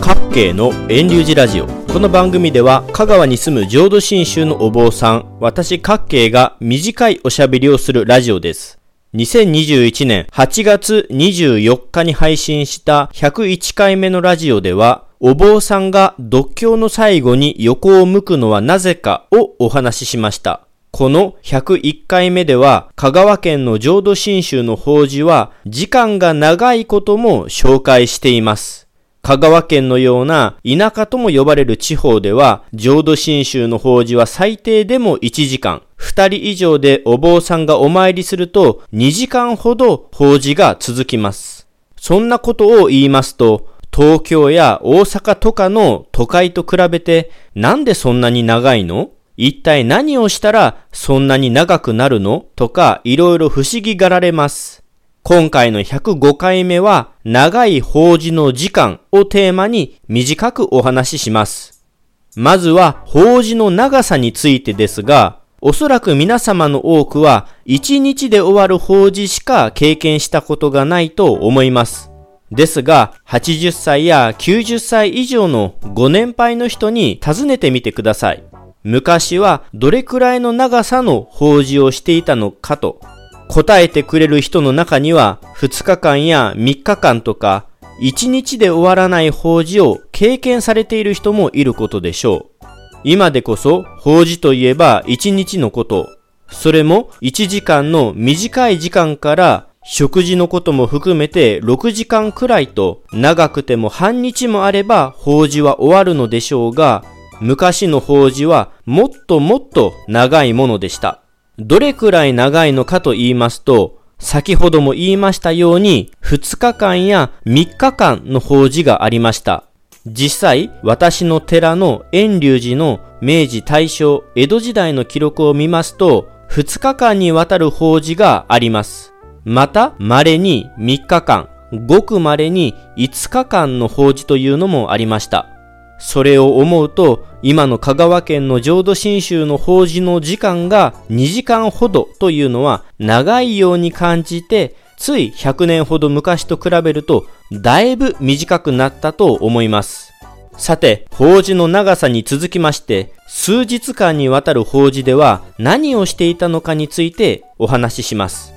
[0.00, 1.66] 各系の遠流寺ラジオ。
[1.66, 8.78] この番組では香川に住む浄土真宗のお坊さん私各系が短いおしゃべりをするラジオです。
[9.14, 20.68] 2021年8月24日に配信した101回目のラジオではお坊さんが独協の最後に横を向くのはなぜかをお話ししました。
[20.90, 28.87] この101回目では、香川県の浄土真宗の法事は、時間が長いことも紹介しています。
[29.28, 41.68] 香川県のような田舎とも呼ばれる地方では、浄土真宗の法事は最低でも1時間、2人以上でお坊さんがお参りすると2時間ほど法事が続きます。
[41.96, 49.10] そんなことを言いますと、東京や大阪とかの都会と比べてなんでそんなに長いの？
[49.36, 52.46] 一体何をしたらそんなに長くなるの？
[52.56, 54.84] とかいろいろ不思議がられます。
[55.22, 61.84] 今回の105回目は長い法事の時間をテーマに短くお話しします。
[62.36, 72.10] まずは法事の長さについてですが、おそらく皆様の多くは1日で終わる法事しか経験したことがないと思います。
[72.50, 78.44] ですが、80歳や90歳以上のご年配の人に尋ねてみてください。
[78.84, 83.00] 昔はどれくらいの長さの法事をしていたのかと
[83.48, 87.66] 答えてくれる人の中には2日間や3日間とか
[88.00, 92.66] 1日で終わらない法事を経験されている人もいることでしょう。
[93.04, 96.08] 今でこそ法事といえば1日のこと。
[96.50, 107.04] それも1時間の短い時間から食事のことも含めて6時間くらいと長くても半日もあれば法事は終わるのでしょうが
[107.40, 111.22] 昔の法事はもっともっと長いものでした。
[111.58, 119.64] どれくらい長いのかと言いますと、先ほども言いましたように、2日間や3日間の法事がありました。
[120.06, 129.12] 実際、私の寺の遠隆寺の明治大正江戸時代の記録を見ますと、2日間にわたる法事があります。
[129.44, 131.48] また、稀に3日間、
[131.86, 135.57] ごく稀に5日間の法事というのもありました。
[135.98, 150.12] それを思うと、今の香川県の浄土真宗の法事の時間が2時間ほどというのは長いように感じて、つい100年ほど昔と比べると、だいぶ短くなったと思います。
[150.56, 158.52] さて、法事の長さに続きまして、数日間にわたる法事では何をしていたのかについてお話しします。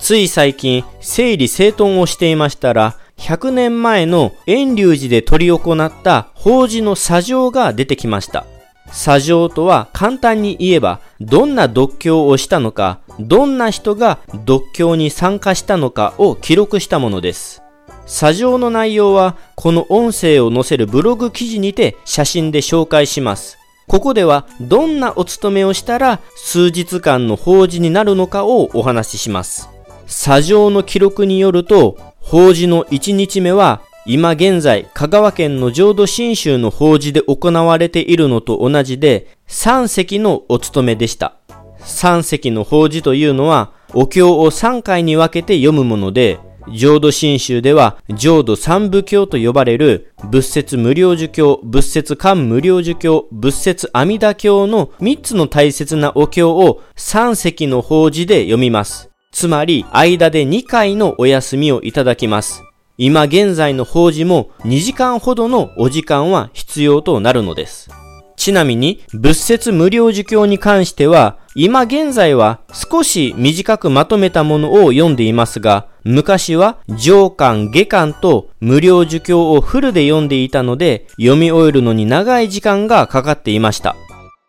[0.00, 8.44] つい最近、整理整頓をしていましたら、100年前の遠隆寺で執り行った法事の作情が出てきました。
[8.92, 17.62] 作情とは簡単に言えば、どんな読経をしたのか、どんな人が読経に参加したのかを記録したものです。
[18.06, 23.56] 作情の内容は、この音声を載せるブログ記事にて写真で紹介します。
[23.86, 29.68] ここでは、どんなお勤めをしたら数日間の法事になるのかをお話しします。
[30.06, 41.36] 作情の記録によると、法事の1日目は、今現在、香川県の浄土真宗の法事で行われているのと同じで、3席のお務めでした。
[41.80, 46.40] 3席の法事というのは、お経を3回に分けて読むもので、
[46.72, 59.13] 浄土真宗では浄土三部経と呼ばれる仏説無料儒教、仏説漢無料儒教、仏説阿弥陀経の3つの大切なお経を3席の法事で読みます。
[59.34, 62.62] つまり間で2回のお休みをいただきます。
[62.96, 67.90] 今現在の法事も2時間ほどのお時間は必要となるのです。
[68.36, 83.96] ちなみに、仏説無料受教に関しては、今現在は少し短くまとめたものを読んでいますが、昔は上巻、下巻と無料受教をフルで読んでいたので、読み終えるのに長い時間がかかっていました。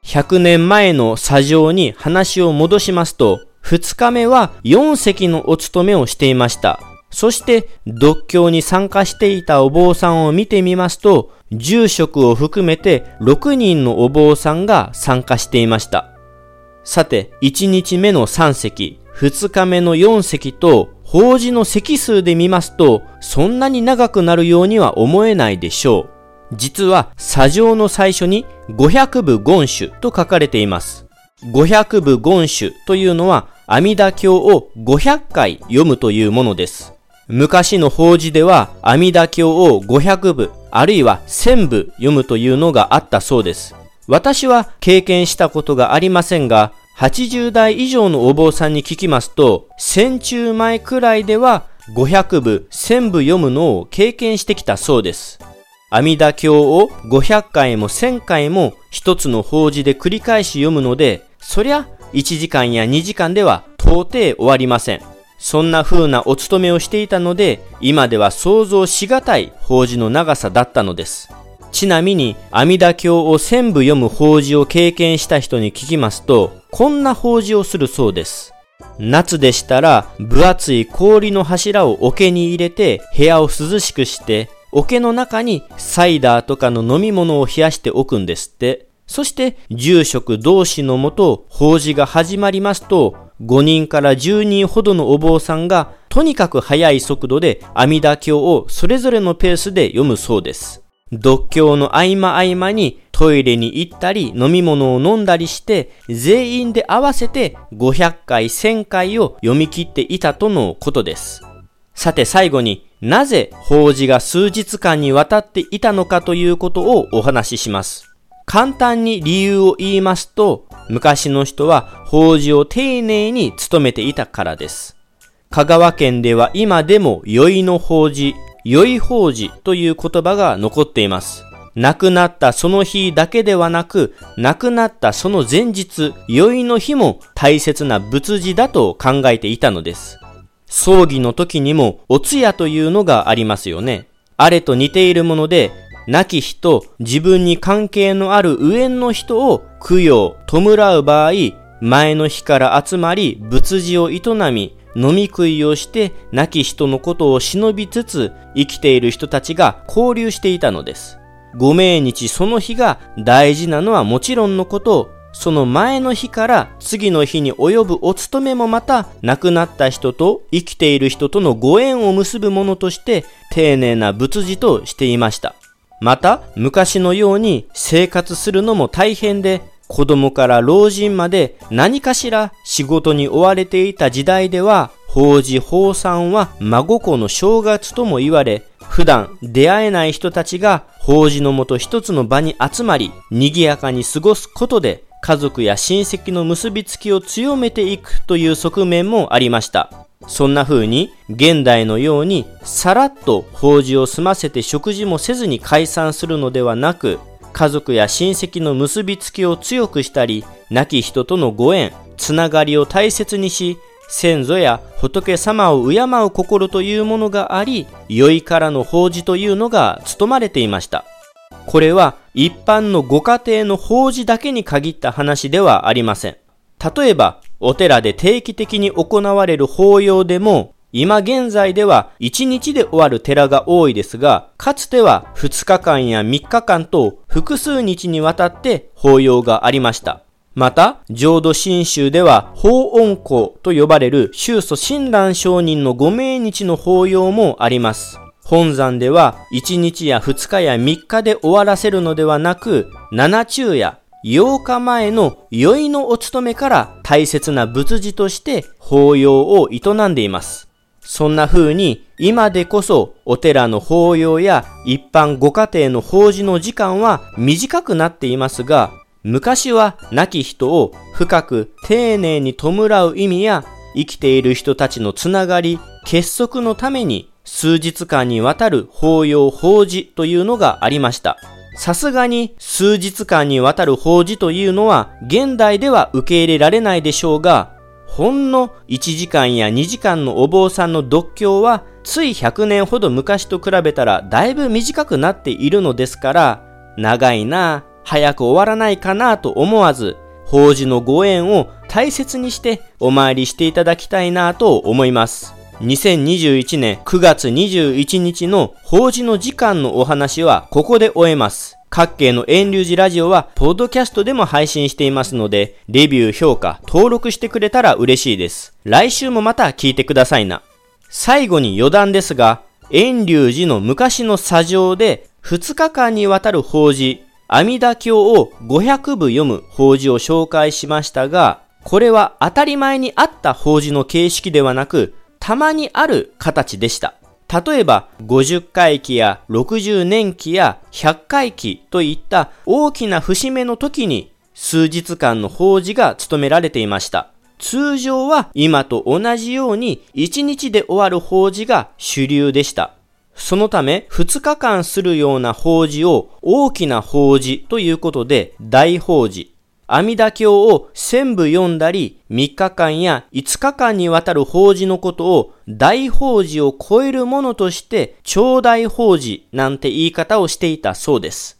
[0.05, 6.79] 100年前の作情に話を戻しますと、2日目は4席のお勤めをしていました。
[7.09, 16.11] そして、独協に参加していたお坊さんを見てみますと、住職を含めて6人のお坊さんが参加していました。
[16.83, 26.09] さて、1日目の3席、2日目の4席と、法事の席数で見ますと、そんなに長くなるようには思えないでしょ
[26.51, 26.55] う。
[26.55, 31.04] 実は、左上の最初に500部言種と書かれています。
[31.43, 36.93] 500部言種というのは阿弥陀経を500回読むというものです。
[37.27, 43.75] 昔の法事では阿弥陀経を500部、あるいは1000部読むというのがあったそうです。
[44.07, 51.65] 私は経験したことがありませんが、80代以上のお坊さんに聞きますと、戦中前くらいでは
[51.95, 55.39] 500部、1000部読むのを経験してきたそうです。
[55.89, 65.01] 阿弥陀経を500回も1000回も一つの法事で繰り返し読むので、そりゃ1時間や2時間では到底終わりません。
[65.37, 71.29] そんな風なお勤めをしていたので、今では想像しがたい法事の長さだったのです。
[71.71, 78.53] ちなみに、阿弥陀経を全部読む法事を経験した人に聞きますと、こんな法事をするそうです。
[78.97, 88.89] 夏でしたら、分厚い氷の柱を桶に入れて、部屋を涼しくして、桶の中にサイダーとかの飲み物を冷やしておくんですって。
[89.07, 100.83] そして、住職同士のもと、法事が始まりますと、5人から10人ほどのお坊さんが、とにかく速い速度で阿弥陀経をそれぞれのペースで読むそうです。
[101.13, 111.41] 読経の合間合間にトイレに行ったり飲み物を飲んだりして全員で合わせて500回1000回を読み切っていたとのことです。
[111.95, 118.11] さて最後になぜ法事が数日間にわたっていたのかということをお話しします。
[118.45, 124.95] 簡単に理由を言いますと昔の人は法事を丁寧に務めていたからです。
[125.49, 131.43] 香川県では今でも宵の法事良い法事という言葉が残っています。
[131.75, 140.17] 亡くなったその日だけではなく、亡くなったその前日、宵の日も大切な仏事だと考えていたのです。
[140.67, 144.07] 葬儀の時にもお通夜というのがありますよね。
[144.37, 145.71] あれと似ているもので、
[146.07, 151.31] 亡き人、自分に関係のある上の人を供養、弔う場合、
[151.81, 154.21] 前の日から集まり仏事を営
[154.51, 161.19] み、飲み食いをして亡き人のことを忍びつつ生きている人たちが交流していたのです。
[161.57, 175.53] ご命日その日が大事なのはもちろんのこと、その前の日から次の日に及ぶお勤めもまた亡くなった人と生きている人とのご縁を結ぶものとして丁寧な仏事としていました。
[175.99, 199.89] また昔のように生活するのも大変で子供から老人まで何かしら仕事に追われていた時代では、法事法産は孫子の正月とも言われ、普段出会えない人たちが法事のもと一つの場に集まり、賑やかに過ごすことで、家族や親戚の結びつきを強めていくという側面もありました。
[200.27, 207.17] そんな風に、現代のように、さらっと法事を済ませて食事もせずに解散するのではなく、
[207.53, 221.03] 家族や親戚の結びつきを強くしたり、亡き人とのご縁、つながりを大切にし、先祖や仏様を敬う心というものがあり、良いからの法事というのが務まれていました。
[221.65, 226.37] これは一般のご家庭の法事だけに限った話ではありません。
[226.95, 240.21] 例えば、お寺で定期的に行われる法要でも、今現在では1日で終わる寺が多いですが、かつては2日間や3日間と複数日にわたって法要がありました。
[240.53, 248.17] また、浄土真宗では法音公と呼ばれる宗祖親鸞上人のご命日の法要もあります。
[248.45, 260.69] 本山では1日や2日や3日で終わらせるのではなく、七中や8日前の宵のお勤めから大切な仏事として法要を営んでいます。
[261.01, 268.91] そんな風に今でこそお寺の法要や一般ご家庭の法事の時間は短くなっていますが、
[269.23, 272.71] 昔は亡き人を深く丁寧に弔
[273.09, 281.37] う意味や生きている人たちのつながり、結束のために数日間にわたる法要法事というのがありました。
[281.77, 287.75] さすがに数日間にわたる法事というのは現代では受け入れられないでしょうが、
[288.07, 305.64] ほんの1時間や2時間のお坊さんの読経はつい100年ほど昔と比べたらだいぶ短くなっているのですから長いな早く終わらないかなと思わず法事のご縁を大切にしてお参りしていただきたいなと思います。
[305.81, 311.77] 2021年9月21日の法事の時間のお話はここで終えます。
[311.89, 318.73] 各系の遠流寺ラジオは、ポッドキャストでも配信していますので、レビュー、評価、登録してくれたら嬉しいです。
[318.83, 320.61] 来週もまた聞いてくださいな。
[321.09, 335.13] 最後に余談ですが、遠流寺の昔の砂上で、2日間にわたる法事、阿弥陀経を500部読む法事を紹介しましたが、これは当たり前にあった法事の形式ではなく、
[335.45, 337.13] たまにある形でした。
[337.53, 347.29] 例えば50回忌や60年期や100回忌といった大きな節目の時に数日間の法事が務められていました。
[347.59, 352.95] 通常は今と同じように1日で終わる法事が主流でした。
[353.35, 359.54] そのため、2日間するような法事を大きな法事ということで、大法事。
[359.87, 371.53] 阿弥陀経を全部読んだり、3日間や5日間にわたる法事のことを大法事を超えるものとして、超大法事なんて言い方をしていたそうです。